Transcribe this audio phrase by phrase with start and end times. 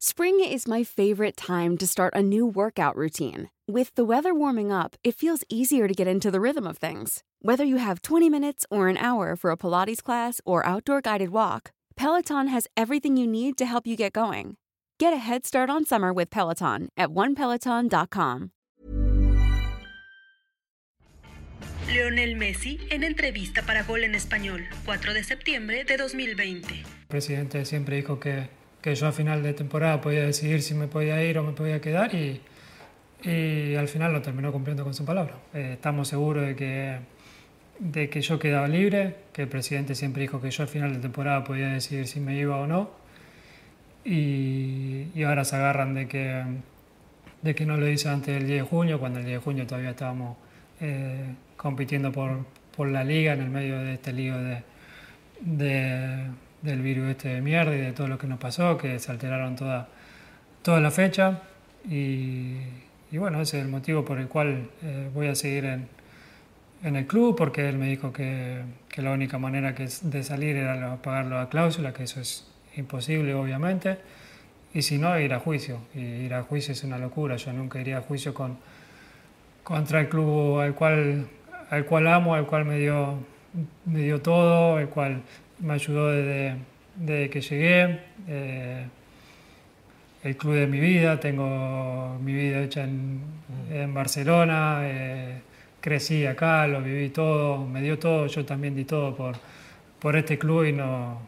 [0.00, 3.50] Spring is my favorite time to start a new workout routine.
[3.66, 7.24] With the weather warming up, it feels easier to get into the rhythm of things.
[7.42, 11.30] Whether you have 20 minutes or an hour for a Pilates class or outdoor guided
[11.30, 14.56] walk, Peloton has everything you need to help you get going.
[15.00, 18.52] Get a head start on summer with Peloton at onepeloton.com.
[21.88, 26.72] Lionel Messi en entrevista para Gol en Español, 4 de septiembre de 2020.
[26.74, 30.86] El presidente siempre dijo que que yo a final de temporada podía decidir si me
[30.86, 32.40] podía ir o me podía quedar y,
[33.22, 35.34] y al final lo terminó cumpliendo con su palabra.
[35.54, 36.98] Eh, estamos seguros de que,
[37.78, 41.00] de que yo quedaba libre, que el presidente siempre dijo que yo al final de
[41.00, 42.90] temporada podía decidir si me iba o no
[44.04, 46.44] y, y ahora se agarran de que,
[47.42, 49.66] de que no lo hice antes del 10 de junio, cuando el 10 de junio
[49.66, 50.36] todavía estábamos
[50.80, 52.44] eh, compitiendo por,
[52.76, 54.62] por la liga en el medio de este lío de,
[55.40, 56.26] de
[56.62, 59.56] del virus este de mierda y de todo lo que nos pasó, que se alteraron
[59.56, 59.88] toda,
[60.62, 61.42] toda la fecha.
[61.88, 62.56] Y,
[63.10, 65.88] y bueno, ese es el motivo por el cual eh, voy a seguir en,
[66.82, 70.56] en, el club, porque él me dijo que, que la única manera que de salir
[70.56, 73.98] era pagarlo a cláusula, que eso es imposible, obviamente.
[74.74, 75.80] Y si no, ir a juicio.
[75.94, 77.36] Y ir a juicio es una locura.
[77.36, 78.58] Yo nunca iría a juicio con,
[79.64, 81.26] contra el club al cual,
[81.70, 83.18] al cual amo, al cual me dio,
[83.86, 85.22] me dio todo, el cual
[85.60, 88.00] me ayudó desde, que llegué.
[88.26, 88.86] Eh,
[90.24, 93.38] el club de mi vida, tengo mi vida hecha en,
[93.94, 95.40] Barcelona, eh,
[95.80, 99.36] crecí acá, lo viví todo, me dio todo, yo también di todo por,
[100.00, 101.20] por este club y, no,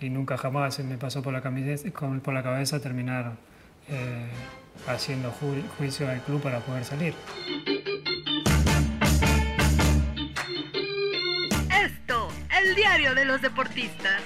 [0.00, 3.32] y nunca jamás me pasó por la, por la cabeza terminar
[3.88, 4.28] eh,
[4.86, 5.30] haciendo
[5.76, 7.14] juicio al club para poder salir.
[12.78, 14.22] Diario de los deportistas.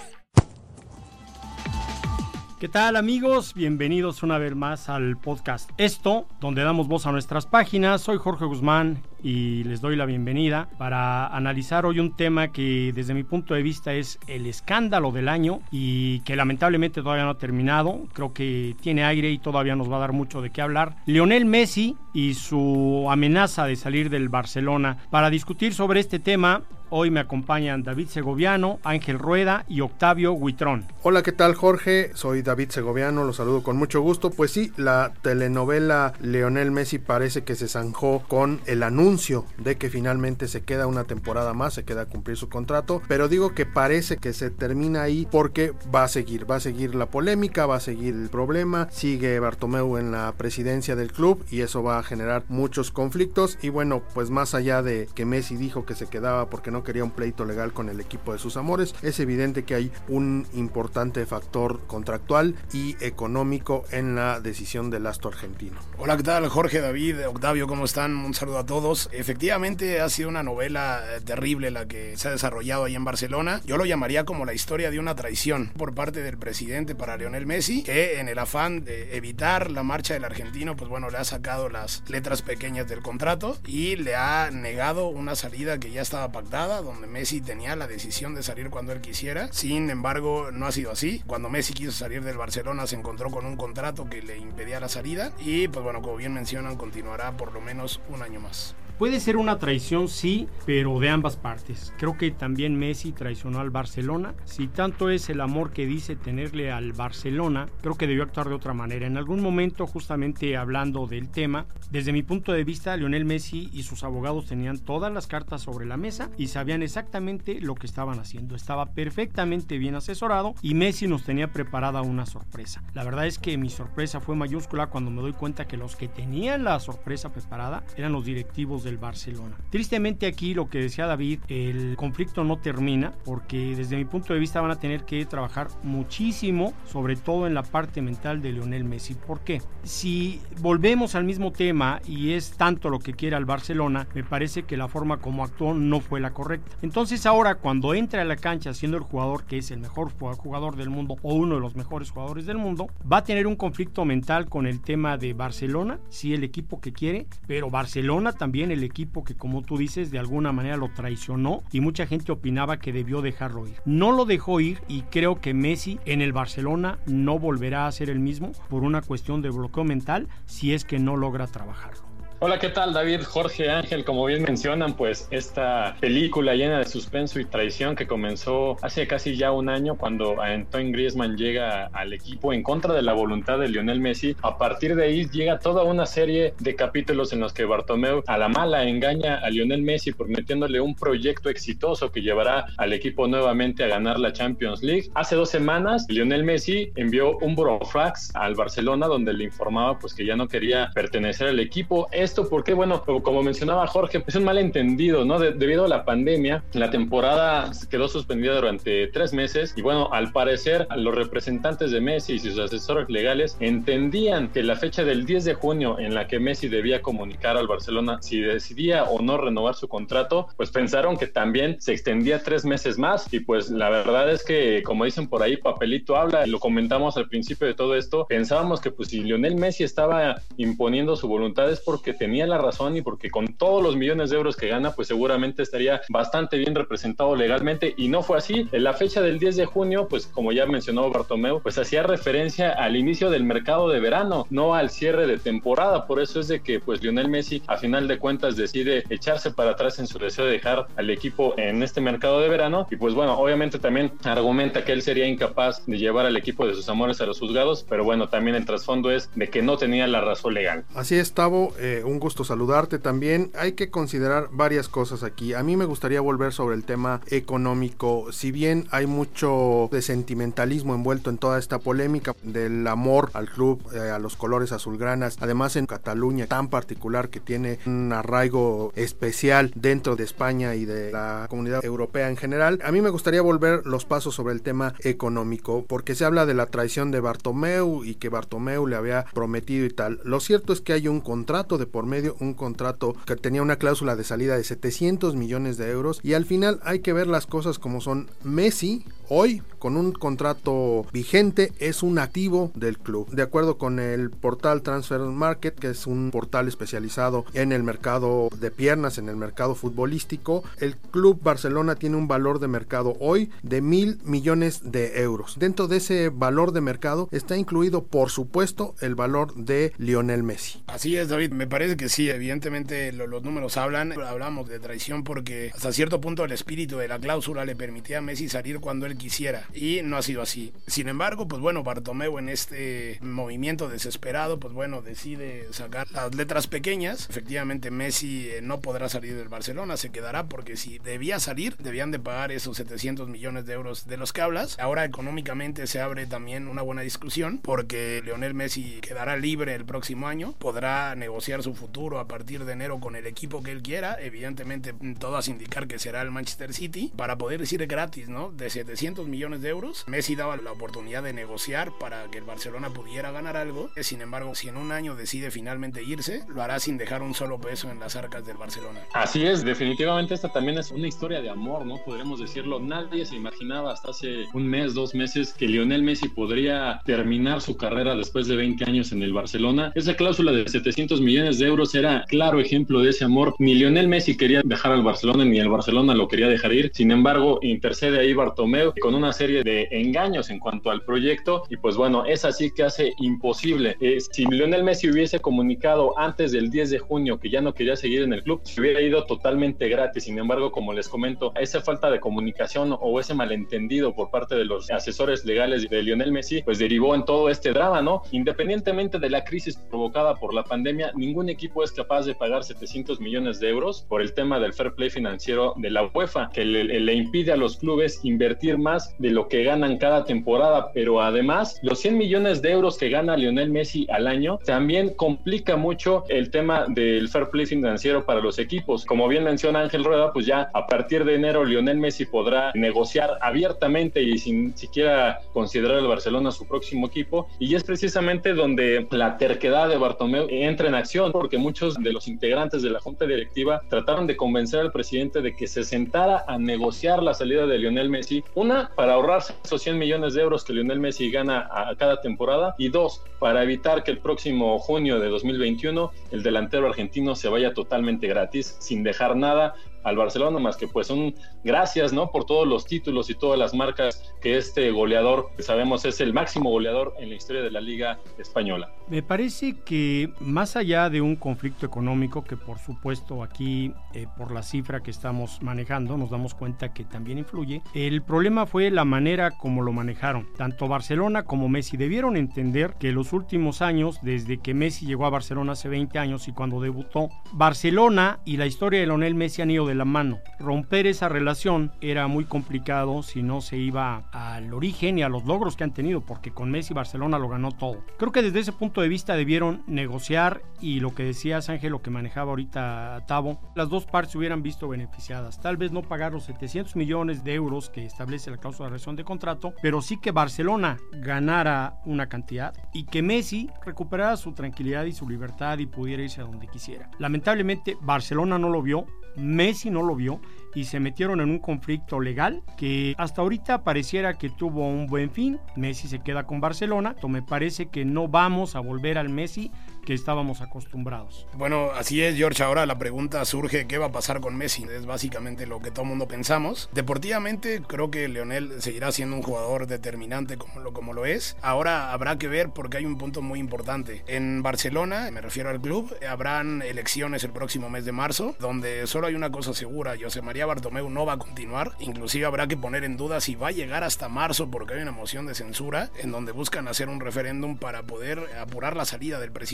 [2.61, 3.55] ¿Qué tal amigos?
[3.55, 8.03] Bienvenidos una vez más al podcast Esto, donde damos voz a nuestras páginas.
[8.03, 13.14] Soy Jorge Guzmán y les doy la bienvenida para analizar hoy un tema que desde
[13.14, 17.39] mi punto de vista es el escándalo del año y que lamentablemente todavía no ha
[17.39, 18.07] terminado.
[18.12, 20.96] Creo que tiene aire y todavía nos va a dar mucho de qué hablar.
[21.07, 24.98] Lionel Messi y su amenaza de salir del Barcelona.
[25.11, 26.62] Para discutir sobre este tema
[26.95, 30.85] Hoy me acompañan David Segoviano, Ángel Rueda y Octavio Huitrón.
[31.03, 32.11] Hola, ¿qué tal Jorge?
[32.13, 34.29] Soy David Segoviano, los saludo con mucho gusto.
[34.29, 39.89] Pues sí, la telenovela Leonel Messi parece que se zanjó con el anuncio de que
[39.89, 43.64] finalmente se queda una temporada más, se queda a cumplir su contrato, pero digo que
[43.64, 47.77] parece que se termina ahí porque va a seguir, va a seguir la polémica, va
[47.77, 52.03] a seguir el problema, sigue Bartomeu en la presidencia del club y eso va a
[52.03, 56.51] generar muchos conflictos y bueno, pues más allá de que Messi dijo que se quedaba
[56.51, 58.95] porque no quería un pleito legal con el equipo de sus amores.
[59.03, 65.31] Es evidente que hay un importante factor contractual y económico en la decisión del astro
[65.31, 65.79] argentino.
[65.98, 66.48] Hola, ¿qué tal?
[66.48, 68.17] Jorge, David, Octavio, ¿cómo están?
[68.17, 69.09] Un saludo a todos.
[69.13, 73.61] Efectivamente ha sido una novela eh, terrible la que se ha desarrollado ahí en Barcelona.
[73.65, 77.47] Yo lo llamaría como la historia de una traición por parte del presidente para Lionel
[77.47, 81.25] Messi, que en el afán de evitar la marcha del argentino, pues bueno, le ha
[81.25, 86.33] sacado las letras pequeñas del contrato y le ha negado una salida que ya estaba
[86.33, 89.53] pactada donde Messi tenía la decisión de salir cuando él quisiera.
[89.53, 91.23] Sin embargo, no ha sido así.
[91.27, 94.89] Cuando Messi quiso salir del Barcelona se encontró con un contrato que le impedía la
[94.89, 98.75] salida y pues bueno, como bien mencionan, continuará por lo menos un año más.
[98.98, 101.92] Puede ser una traición, sí, pero de ambas partes.
[101.98, 104.35] Creo que también Messi traicionó al Barcelona.
[104.45, 108.55] Si tanto es el amor que dice tenerle al Barcelona, creo que debió actuar de
[108.55, 109.07] otra manera.
[109.07, 113.83] En algún momento, justamente hablando del tema, desde mi punto de vista, Lionel Messi y
[113.83, 118.20] sus abogados tenían todas las cartas sobre la mesa y sabían exactamente lo que estaban
[118.20, 118.55] haciendo.
[118.55, 122.85] Estaba perfectamente bien asesorado y Messi nos tenía preparada una sorpresa.
[122.95, 126.09] La verdad es que mi sorpresa fue mayúscula cuando me doy cuenta que los que
[126.09, 129.56] tenían la sorpresa preparada eran los directivos del Barcelona.
[129.70, 134.41] Tristemente aquí lo que decía David, el conflicto no termina porque desde mi punto de
[134.41, 138.85] vista van a tener que trabajar muchísimo, sobre todo en la parte mental de Lionel
[138.85, 139.15] Messi.
[139.15, 139.62] ¿Por qué?
[139.82, 144.65] Si volvemos al mismo tema y es tanto lo que quiere al Barcelona, me parece
[144.65, 146.77] que la forma como actuó no fue la correcta.
[146.83, 150.77] Entonces ahora cuando entra a la cancha siendo el jugador que es el mejor jugador
[150.77, 154.05] del mundo o uno de los mejores jugadores del mundo, va a tener un conflicto
[154.05, 158.85] mental con el tema de Barcelona, sí el equipo que quiere, pero Barcelona también el
[158.85, 162.93] equipo que como tú dices de alguna manera lo traicionó y mucha gente opinaba que
[162.93, 163.77] debió dejarlo ir.
[163.85, 168.11] No lo dejó ir y creo que Messi en el Barcelona no volverá a ser
[168.11, 172.12] el mismo por una cuestión de bloqueo mental si es que no logra trabajarlo.
[172.44, 174.05] Hola, ¿qué tal David, Jorge, Ángel?
[174.05, 179.37] Como bien mencionan, pues esta película llena de suspenso y traición que comenzó hace casi
[179.37, 183.69] ya un año cuando Antoine Griezmann llega al equipo en contra de la voluntad de
[183.69, 184.35] Lionel Messi.
[184.43, 188.37] A partir de ahí llega toda una serie de capítulos en los que Bartomeu a
[188.37, 193.85] la mala engaña a Lionel Messi prometiéndole un proyecto exitoso que llevará al equipo nuevamente
[193.85, 195.11] a ganar la Champions League.
[195.15, 200.27] Hace dos semanas, Lionel Messi envió un burofax al Barcelona donde le informaba pues que
[200.27, 205.26] ya no quería pertenecer al equipo esto porque, bueno, como mencionaba Jorge, es un malentendido,
[205.26, 205.38] ¿no?
[205.38, 210.87] debido a la pandemia, la temporada quedó suspendida durante tres meses y, bueno, al parecer,
[210.96, 215.52] los representantes de Messi y sus asesores legales entendían que la fecha del 10 de
[215.52, 219.87] junio en la que Messi debía comunicar al Barcelona si decidía o no renovar su
[219.87, 224.43] contrato, pues pensaron que también se extendía tres meses más y pues la verdad es
[224.43, 228.81] que, como dicen por ahí, papelito habla, lo comentamos al principio de todo esto, pensábamos
[228.81, 233.03] que pues si Lionel Messi estaba imponiendo su voluntad es porque tenía la razón y
[233.03, 237.35] porque con todos los millones de euros que gana, pues seguramente estaría bastante bien representado
[237.35, 238.69] legalmente y no fue así.
[238.71, 242.71] En la fecha del 10 de junio, pues como ya mencionó Bartomeu, pues hacía referencia
[242.71, 246.07] al inicio del mercado de verano, no al cierre de temporada.
[246.07, 249.73] Por eso es de que pues Lionel Messi a final de cuentas decide echarse para
[249.73, 253.15] atrás en su deseo de dejar al equipo en este mercado de verano y pues
[253.15, 257.21] bueno, obviamente también argumenta que él sería incapaz de llevar al equipo de sus amores
[257.21, 260.55] a los juzgados, pero bueno, también el trasfondo es de que no tenía la razón
[260.55, 260.85] legal.
[260.95, 263.50] Así es, Tavo, eh, gusto saludarte también.
[263.55, 265.55] Hay que considerar varias cosas aquí.
[265.55, 268.32] A mí me gustaría volver sobre el tema económico.
[268.32, 273.81] Si bien hay mucho de sentimentalismo envuelto en toda esta polémica del amor al club,
[273.94, 279.73] eh, a los colores azulgranas, además en Cataluña tan particular que tiene un arraigo especial
[279.75, 283.87] dentro de España y de la comunidad europea en general, a mí me gustaría volver
[283.87, 288.15] los pasos sobre el tema económico, porque se habla de la traición de Bartomeu y
[288.17, 290.20] que Bartomeu le había prometido y tal.
[290.25, 293.77] Lo cierto es que hay un contrato de por medio, un contrato que tenía una
[293.77, 297.47] cláusula de salida de 700 millones de euros y al final hay que ver las
[297.47, 298.31] cosas como son.
[298.43, 303.29] Messi hoy con un contrato vigente es un activo del club.
[303.31, 308.49] De acuerdo con el portal Transfer Market, que es un portal especializado en el mercado
[308.56, 313.50] de piernas, en el mercado futbolístico, el club Barcelona tiene un valor de mercado hoy
[313.62, 315.56] de mil millones de euros.
[315.59, 320.83] Dentro de ese valor de mercado está incluido, por supuesto, el valor de Lionel Messi.
[320.87, 321.50] Así es, David.
[321.53, 324.12] Me parece que sí, evidentemente los números hablan.
[324.12, 328.20] Hablamos de traición porque hasta cierto punto el espíritu de la cláusula le permitía a
[328.20, 330.73] Messi salir cuando él quisiera y no ha sido así.
[330.87, 336.67] Sin embargo, pues bueno, Bartomeu en este movimiento desesperado, pues bueno, decide sacar las letras
[336.67, 337.29] pequeñas.
[337.29, 342.11] Efectivamente, Messi eh, no podrá salir del Barcelona, se quedará porque si debía salir, debían
[342.11, 344.79] de pagar esos 700 millones de euros de los que hablas.
[344.79, 350.29] Ahora económicamente se abre también una buena discusión porque Leonel Messi quedará libre el próximo
[350.29, 354.17] año, podrá negociar su futuro a partir de enero con el equipo que él quiera,
[354.21, 358.51] evidentemente todas indicar que será el Manchester City, para poder decir gratis, ¿no?
[358.53, 362.91] De 700 millones de euros, Messi daba la oportunidad de negociar para que el Barcelona
[362.91, 363.91] pudiera ganar algo.
[364.01, 367.61] Sin embargo, si en un año decide finalmente irse, lo hará sin dejar un solo
[367.61, 369.01] peso en las arcas del Barcelona.
[369.15, 371.99] Así es, definitivamente esta también es una historia de amor, ¿no?
[372.05, 372.81] Podremos decirlo.
[372.81, 377.77] Nadie se imaginaba hasta hace un mes, dos meses, que Lionel Messi podría terminar su
[377.77, 379.93] carrera después de 20 años en el Barcelona.
[379.95, 383.55] Esa cláusula de 700 millones de euros era claro ejemplo de ese amor.
[383.59, 386.91] Ni Lionel Messi quería dejar al Barcelona, ni el Barcelona lo quería dejar ir.
[386.94, 391.76] Sin embargo, intercede ahí Bartomeu con una serie de engaños en cuanto al proyecto y
[391.76, 393.97] pues bueno, es así que hace imposible.
[394.00, 397.96] Eh, si Lionel Messi hubiese comunicado antes del 10 de junio que ya no quería
[397.96, 400.25] seguir en el club, se hubiera ido totalmente gratis.
[400.25, 404.65] Sin embargo, como les comento, esa falta de comunicación o ese malentendido por parte de
[404.65, 408.22] los asesores legales de Lionel Messi, pues derivó en todo este drama, ¿no?
[408.31, 413.21] Independientemente de la crisis provocada por la pandemia, ningún equipo es capaz de pagar 700
[413.21, 416.85] millones de euros por el tema del fair play financiero de la UEFA, que le,
[416.85, 421.79] le impide a los clubes invertir más de lo que ganan cada temporada, pero además
[421.82, 426.51] los 100 millones de euros que gana Lionel Messi al año también complica mucho el
[426.51, 429.05] tema del fair play financiero para los equipos.
[429.05, 433.39] Como bien menciona Ángel Rueda, pues ya a partir de enero Lionel Messi podrá negociar
[433.41, 437.47] abiertamente y sin siquiera considerar el Barcelona su próximo equipo.
[437.59, 442.29] Y es precisamente donde la terquedad de Bartomeu entra en acción porque muchos de los
[442.29, 446.56] integrantes de la junta directiva trataron de convencer al presidente de que se sentara a
[446.56, 450.72] negociar la salida de Lionel Messi, una para ahorrarse esos 100 millones de euros que
[450.72, 452.77] Lionel Messi gana a cada temporada.
[452.79, 457.75] Y dos, para evitar que el próximo junio de 2021 el delantero argentino se vaya
[457.75, 462.31] totalmente gratis sin dejar nada al Barcelona, más que pues un gracias, ¿no?
[462.31, 466.32] Por todos los títulos y todas las marcas que este goleador, que sabemos es el
[466.32, 468.93] máximo goleador en la historia de la Liga Española.
[469.09, 474.53] Me parece que más allá de un conflicto económico, que por supuesto aquí eh, por
[474.53, 479.05] la cifra que estamos manejando nos damos cuenta que también influye, el problema fue la
[479.05, 480.49] manera como lo manejaron.
[480.56, 485.31] Tanto Barcelona como Messi debieron entender que los últimos años, desde que Messi llegó a
[485.31, 489.71] Barcelona hace 20 años y cuando debutó, Barcelona y la historia de Lionel Messi han
[489.71, 490.39] ido de la mano.
[490.58, 495.44] Romper esa relación era muy complicado si no se iba al origen y a los
[495.44, 498.05] logros que han tenido, porque con Messi Barcelona lo ganó todo.
[498.19, 502.03] Creo que desde ese punto de vista debieron negociar y lo que decías Ángel, lo
[502.03, 505.61] que manejaba ahorita Tavo, las dos partes hubieran visto beneficiadas.
[505.61, 509.17] Tal vez no pagar los 700 millones de euros que establece la cláusula de rescisión
[509.17, 515.04] de contrato, pero sí que Barcelona ganara una cantidad y que Messi recuperara su tranquilidad
[515.04, 517.11] y su libertad y pudiera irse a donde quisiera.
[517.18, 520.40] Lamentablemente Barcelona no lo vio, Messi no lo vio
[520.74, 525.30] y se metieron en un conflicto legal que hasta ahorita pareciera que tuvo un buen
[525.30, 525.58] fin.
[525.76, 529.70] Messi se queda con Barcelona, me parece que no vamos a volver al Messi
[530.04, 531.46] que estábamos acostumbrados.
[531.54, 532.62] Bueno, así es, George.
[532.62, 534.84] Ahora la pregunta surge, ¿qué va a pasar con Messi?
[534.84, 536.90] Es básicamente lo que todo el mundo pensamos.
[536.92, 541.56] Deportivamente, creo que Leonel seguirá siendo un jugador determinante como lo, como lo es.
[541.62, 544.24] Ahora habrá que ver porque hay un punto muy importante.
[544.26, 549.28] En Barcelona, me refiero al club, habrán elecciones el próximo mes de marzo, donde solo
[549.28, 551.92] hay una cosa segura, José María Bartomeu no va a continuar.
[551.99, 555.12] Inclusive habrá que poner en duda si va a llegar hasta marzo porque hay una
[555.12, 559.50] moción de censura en donde buscan hacer un referéndum para poder apurar la salida del
[559.52, 559.73] presidente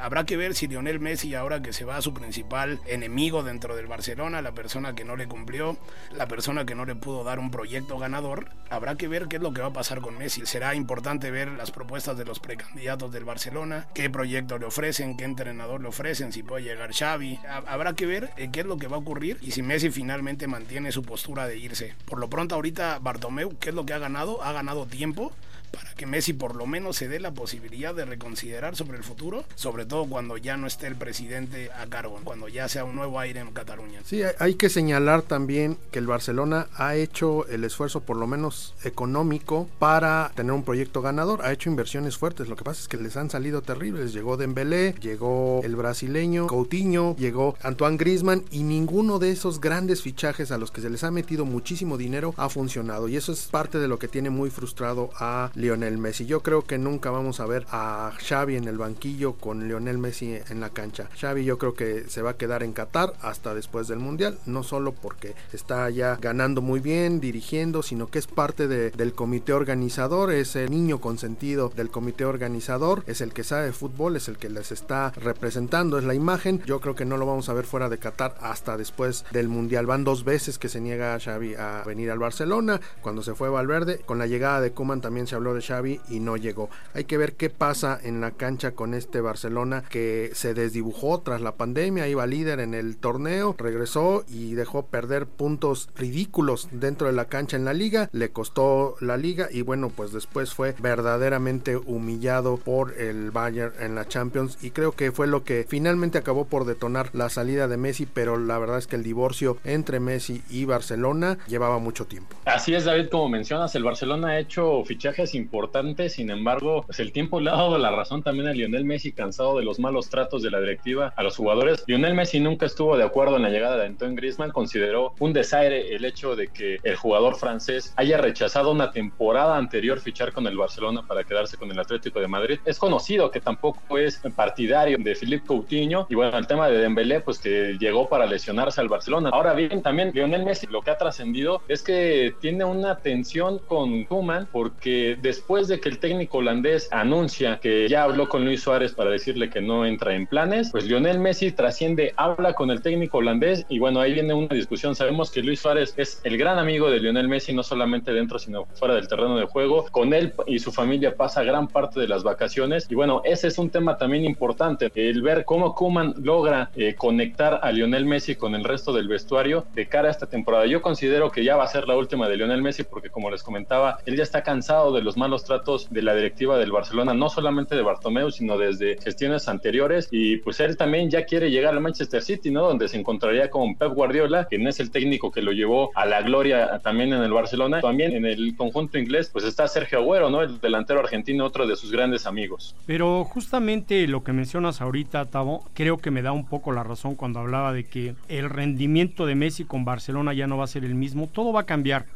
[0.00, 3.74] Habrá que ver si Lionel Messi, ahora que se va a su principal enemigo dentro
[3.74, 5.76] del Barcelona, la persona que no le cumplió,
[6.12, 9.42] la persona que no le pudo dar un proyecto ganador, habrá que ver qué es
[9.42, 10.46] lo que va a pasar con Messi.
[10.46, 15.24] Será importante ver las propuestas de los precandidatos del Barcelona, qué proyecto le ofrecen, qué
[15.24, 17.40] entrenador le ofrecen, si puede llegar Xavi.
[17.66, 20.29] Habrá que ver eh, qué es lo que va a ocurrir y si Messi finalmente
[20.46, 21.94] mantiene su postura de irse.
[22.04, 24.42] Por lo pronto ahorita Bartomeu, ¿qué es lo que ha ganado?
[24.42, 25.32] Ha ganado tiempo
[25.70, 29.44] para que Messi por lo menos se dé la posibilidad de reconsiderar sobre el futuro,
[29.54, 33.18] sobre todo cuando ya no esté el presidente a cargo, cuando ya sea un nuevo
[33.18, 34.00] aire en Cataluña.
[34.04, 38.74] Sí, hay que señalar también que el Barcelona ha hecho el esfuerzo por lo menos
[38.84, 42.96] económico para tener un proyecto ganador, ha hecho inversiones fuertes, lo que pasa es que
[42.96, 49.18] les han salido terribles, llegó Dembélé, llegó el brasileño Coutinho, llegó Antoine Griezmann y ninguno
[49.18, 53.08] de esos grandes fichajes a los que se les ha metido muchísimo dinero ha funcionado.
[53.08, 56.26] Y eso es parte de lo que tiene muy frustrado a Lionel Messi.
[56.26, 60.38] Yo creo que nunca vamos a ver a Xavi en el banquillo con Lionel Messi
[60.48, 61.08] en la cancha.
[61.18, 64.62] Xavi yo creo que se va a quedar en Qatar hasta después del Mundial, no
[64.62, 70.32] solo porque está ya ganando muy bien, dirigiendo, sino que es parte del comité organizador,
[70.32, 74.38] es el niño consentido del comité organizador, es el que sabe de fútbol, es el
[74.38, 76.62] que les está representando, es la imagen.
[76.66, 79.86] Yo creo que no lo vamos a ver fuera de Qatar hasta después del Mundial.
[79.86, 83.48] Van dos veces que se niega a Xavi a venir al Barcelona, cuando se fue
[83.48, 86.70] Valverde, con la llegada de Kuman también se habló de Xavi y no llegó.
[86.94, 91.40] Hay que ver qué pasa en la cancha con este Barcelona que se desdibujó tras
[91.40, 97.12] la pandemia, iba líder en el torneo, regresó y dejó perder puntos ridículos dentro de
[97.12, 101.76] la cancha en la liga, le costó la liga y bueno, pues después fue verdaderamente
[101.76, 106.44] humillado por el Bayern en la Champions y creo que fue lo que finalmente acabó
[106.44, 110.42] por detonar la salida de Messi, pero la verdad es que el divorcio entre Messi
[110.50, 112.36] y Barcelona llevaba mucho tiempo.
[112.44, 117.12] Así es, David, como mencionas, el Barcelona ha hecho fichajes importante, sin embargo, pues el
[117.12, 120.42] tiempo le ha dado la razón también a Lionel Messi, cansado de los malos tratos
[120.42, 121.82] de la directiva a los jugadores.
[121.86, 125.94] Lionel Messi nunca estuvo de acuerdo en la llegada de Antoine Griezmann, consideró un desaire
[125.94, 130.56] el hecho de que el jugador francés haya rechazado una temporada anterior fichar con el
[130.56, 132.58] Barcelona para quedarse con el Atlético de Madrid.
[132.64, 137.20] Es conocido que tampoco es partidario de Philippe Coutinho y bueno, el tema de Dembélé
[137.20, 139.30] pues que llegó para lesionarse al Barcelona.
[139.32, 144.04] Ahora bien, también Lionel Messi lo que ha trascendido es que tiene una tensión con
[144.04, 148.94] Koeman porque después de que el técnico holandés anuncia que ya habló con Luis Suárez
[148.94, 153.18] para decirle que no entra en planes, pues Lionel Messi trasciende, habla con el técnico
[153.18, 154.96] holandés y bueno, ahí viene una discusión.
[154.96, 158.64] Sabemos que Luis Suárez es el gran amigo de Lionel Messi, no solamente dentro, sino
[158.74, 159.86] fuera del terreno de juego.
[159.92, 163.56] Con él y su familia pasa gran parte de las vacaciones y bueno, ese es
[163.56, 168.56] un tema también importante, el ver cómo Kuman logra eh, conectar a Lionel Messi con
[168.56, 170.66] el resto del vestuario de cara a esta temporada.
[170.66, 173.44] Yo considero que ya va a ser la última de Lionel Messi porque como les
[173.44, 177.28] comentaba, él ya está cansado de los malos tratos de la directiva del Barcelona, no
[177.28, 180.08] solamente de Bartomeu, sino desde gestiones anteriores.
[180.10, 182.62] Y pues él también ya quiere llegar al Manchester City, ¿no?
[182.62, 186.22] Donde se encontraría con Pep Guardiola, quien es el técnico que lo llevó a la
[186.22, 187.80] gloria también en el Barcelona.
[187.80, 190.42] También en el conjunto inglés, pues está Sergio Agüero, ¿no?
[190.42, 192.74] El delantero argentino, otro de sus grandes amigos.
[192.86, 197.14] Pero justamente lo que mencionas ahorita, Tavo, creo que me da un poco la razón
[197.14, 200.84] cuando hablaba de que el rendimiento de Messi con Barcelona ya no va a ser
[200.84, 201.28] el mismo.
[201.28, 202.06] Todo va a cambiar.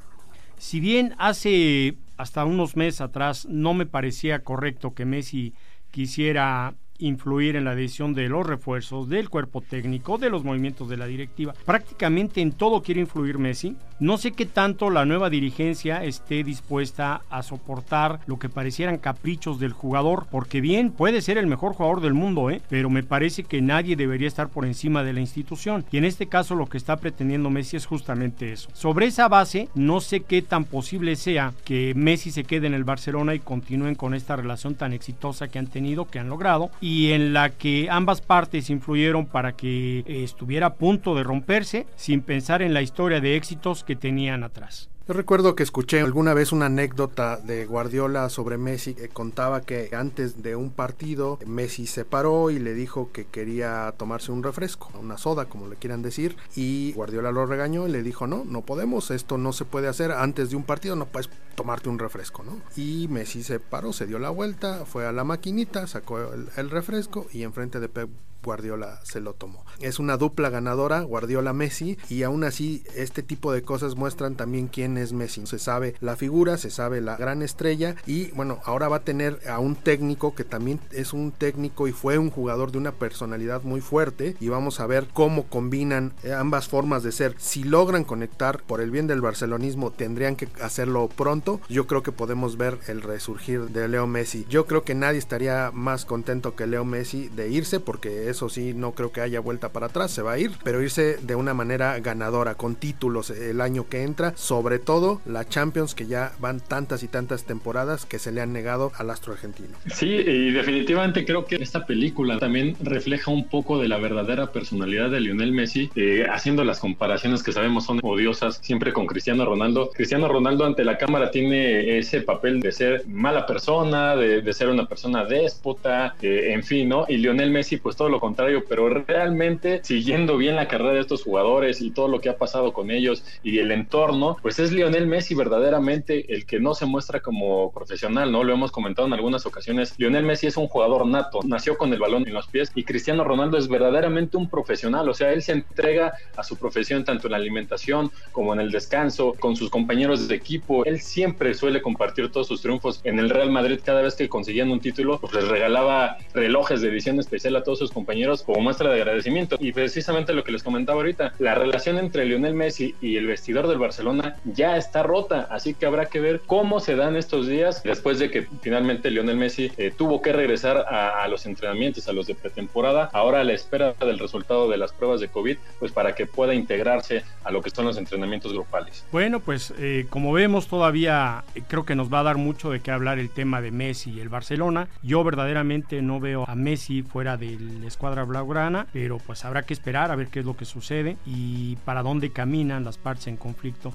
[0.57, 5.55] Si bien hace hasta unos meses atrás no me parecía correcto que Messi
[5.91, 10.97] quisiera influir en la decisión de los refuerzos, del cuerpo técnico, de los movimientos de
[10.97, 11.55] la directiva.
[11.65, 13.77] Prácticamente en todo quiere influir Messi.
[14.01, 19.61] No sé qué tanto la nueva dirigencia esté dispuesta a soportar lo que parecieran caprichos
[19.61, 22.61] del jugador, porque bien puede ser el mejor jugador del mundo, ¿eh?
[22.69, 25.85] pero me parece que nadie debería estar por encima de la institución.
[25.91, 28.69] Y en este caso lo que está pretendiendo Messi es justamente eso.
[28.73, 32.85] Sobre esa base, no sé qué tan posible sea que Messi se quede en el
[32.85, 37.13] Barcelona y continúen con esta relación tan exitosa que han tenido, que han logrado y
[37.13, 42.21] en la que ambas partes influyeron para que eh, estuviera a punto de romperse sin
[42.21, 44.91] pensar en la historia de éxitos que tenían atrás.
[45.07, 49.91] Yo recuerdo que escuché alguna vez una anécdota de Guardiola sobre Messi que contaba que
[49.95, 54.91] antes de un partido Messi se paró y le dijo que quería tomarse un refresco,
[54.99, 58.63] una soda como le quieran decir, y Guardiola lo regañó y le dijo, no, no
[58.63, 62.43] podemos, esto no se puede hacer antes de un partido, no puedes tomarte un refresco,
[62.43, 62.63] ¿no?
[62.75, 66.71] Y Messi se paró, se dio la vuelta, fue a la maquinita, sacó el, el
[66.71, 68.09] refresco y enfrente de Pep
[68.45, 69.65] Guardiola se lo tomó.
[69.81, 74.97] Es una dupla ganadora, Guardiola-Messi, y aún así este tipo de cosas muestran también quién
[74.99, 75.47] es Messi.
[75.47, 79.41] Se sabe la figura, se sabe la gran estrella y bueno, ahora va a tener
[79.49, 83.63] a un técnico que también es un técnico y fue un jugador de una personalidad
[83.63, 87.35] muy fuerte y vamos a ver cómo combinan ambas formas de ser.
[87.39, 91.61] Si logran conectar por el bien del barcelonismo, tendrían que hacerlo pronto.
[91.69, 94.47] Yo creo que podemos ver el resurgir de Leo Messi.
[94.49, 98.75] Yo creo que nadie estaría más contento que Leo Messi de irse porque eso sí,
[98.75, 101.55] no creo que haya vuelta para atrás, se va a ir, pero irse de una
[101.55, 106.59] manera ganadora, con títulos el año que entra, sobre todo la Champions, que ya van
[106.59, 109.69] tantas y tantas temporadas que se le han negado al astro argentino.
[109.87, 115.11] Sí, y definitivamente creo que esta película también refleja un poco de la verdadera personalidad
[115.11, 119.91] de Lionel Messi, eh, haciendo las comparaciones que sabemos son odiosas siempre con Cristiano Ronaldo.
[119.95, 124.87] Cristiano Ronaldo ante la cámara tiene ese papel de ser mala persona, de, ser una
[124.87, 127.07] persona déspota, eh, en fin, ¿no?
[127.09, 131.23] Y Lionel Messi, pues todo lo contrario, pero realmente siguiendo bien la carrera de estos
[131.23, 135.07] jugadores y todo lo que ha pasado con ellos y el entorno, pues es Lionel
[135.07, 138.43] Messi verdaderamente el que no se muestra como profesional, ¿no?
[138.43, 139.95] Lo hemos comentado en algunas ocasiones.
[139.99, 143.25] Lionel Messi es un jugador nato, nació con el balón en los pies y Cristiano
[143.25, 147.33] Ronaldo es verdaderamente un profesional, o sea, él se entrega a su profesión tanto en
[147.33, 150.87] la alimentación como en el descanso, con sus compañeros de equipo.
[150.87, 154.71] Él siempre suele compartir todos sus triunfos en el Real Madrid cada vez que conseguían
[154.71, 158.14] un título, pues les regalaba relojes de edición especial a todos sus compañeros
[158.45, 159.57] como muestra de agradecimiento.
[159.61, 163.69] Y precisamente lo que les comentaba ahorita, la relación entre Lionel Messi y el vestidor
[163.69, 167.83] del Barcelona ya está rota, así que habrá que ver cómo se dan estos días
[167.83, 172.27] después de que finalmente Lionel Messi eh, tuvo que regresar a, los entrenamientos, a los
[172.27, 176.15] de pretemporada, ahora a la espera del resultado de las pruebas de COVID, pues para
[176.15, 179.05] que pueda integrarse a lo que son los entrenamientos grupales.
[179.11, 182.81] Bueno, pues eh, como vemos todavía eh, creo que nos va a dar mucho de
[182.81, 184.89] qué hablar el tema de Messi y el Barcelona.
[185.03, 189.73] Yo verdaderamente no veo a Messi fuera del escuadrón cuadra blaugrana, pero pues habrá que
[189.73, 193.37] esperar a ver qué es lo que sucede y para dónde caminan las partes en
[193.37, 193.93] conflicto.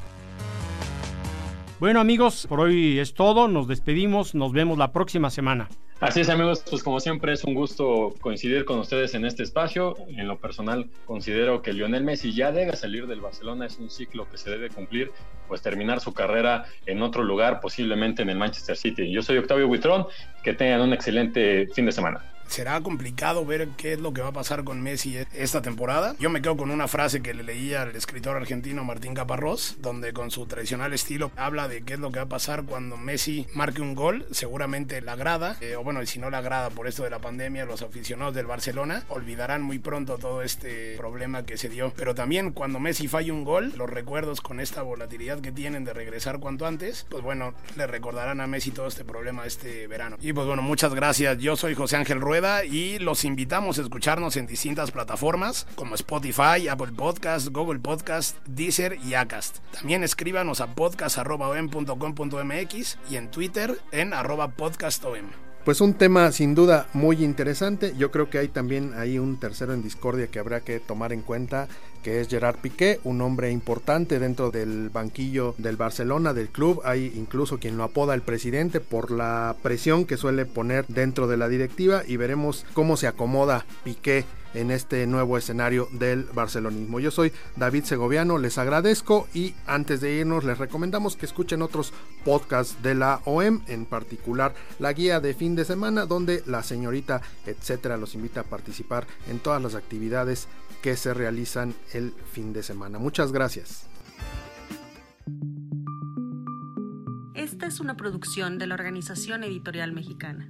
[1.79, 5.69] Bueno amigos, por hoy es todo, nos despedimos, nos vemos la próxima semana.
[5.99, 9.95] Así es amigos, pues como siempre es un gusto coincidir con ustedes en este espacio.
[10.07, 14.29] En lo personal considero que Lionel Messi ya debe salir del Barcelona, es un ciclo
[14.29, 15.11] que se debe cumplir,
[15.47, 19.11] pues terminar su carrera en otro lugar, posiblemente en el Manchester City.
[19.11, 20.07] Yo soy Octavio Buitrón,
[20.43, 24.29] que tengan un excelente fin de semana será complicado ver qué es lo que va
[24.29, 26.15] a pasar con Messi esta temporada.
[26.19, 30.13] Yo me quedo con una frase que le leía al escritor argentino Martín Caparrós, donde
[30.13, 33.47] con su tradicional estilo habla de qué es lo que va a pasar cuando Messi
[33.53, 34.25] marque un gol.
[34.31, 37.65] Seguramente la grada, eh, o bueno, si no la grada por esto de la pandemia,
[37.65, 41.93] los aficionados del Barcelona olvidarán muy pronto todo este problema que se dio.
[41.95, 45.93] Pero también cuando Messi falle un gol, los recuerdos con esta volatilidad que tienen de
[45.93, 50.17] regresar cuanto antes, pues bueno, le recordarán a Messi todo este problema este verano.
[50.19, 51.37] Y pues bueno, muchas gracias.
[51.37, 56.69] Yo soy José Ángel Rueda y los invitamos a escucharnos en distintas plataformas como Spotify,
[56.69, 59.57] Apple Podcast, Google Podcast, Deezer y Acast.
[59.73, 65.48] También escríbanos a podcast.com.mx y en Twitter en arroba podcastom.
[65.65, 67.93] Pues un tema sin duda muy interesante.
[67.97, 71.21] Yo creo que hay también ahí un tercero en discordia que habrá que tomar en
[71.21, 71.67] cuenta,
[72.01, 76.81] que es Gerard Piqué, un hombre importante dentro del banquillo del Barcelona, del club.
[76.85, 81.37] Hay incluso quien lo apoda el presidente por la presión que suele poner dentro de
[81.37, 86.99] la directiva y veremos cómo se acomoda Piqué en este nuevo escenario del barcelonismo.
[86.99, 91.93] Yo soy David Segoviano, les agradezco y antes de irnos les recomendamos que escuchen otros
[92.25, 97.21] podcasts de la OEM, en particular la guía de fin de semana donde la señorita
[97.45, 100.47] etcétera los invita a participar en todas las actividades
[100.81, 102.99] que se realizan el fin de semana.
[102.99, 103.85] Muchas gracias.
[107.33, 110.49] Esta es una producción de la Organización Editorial Mexicana.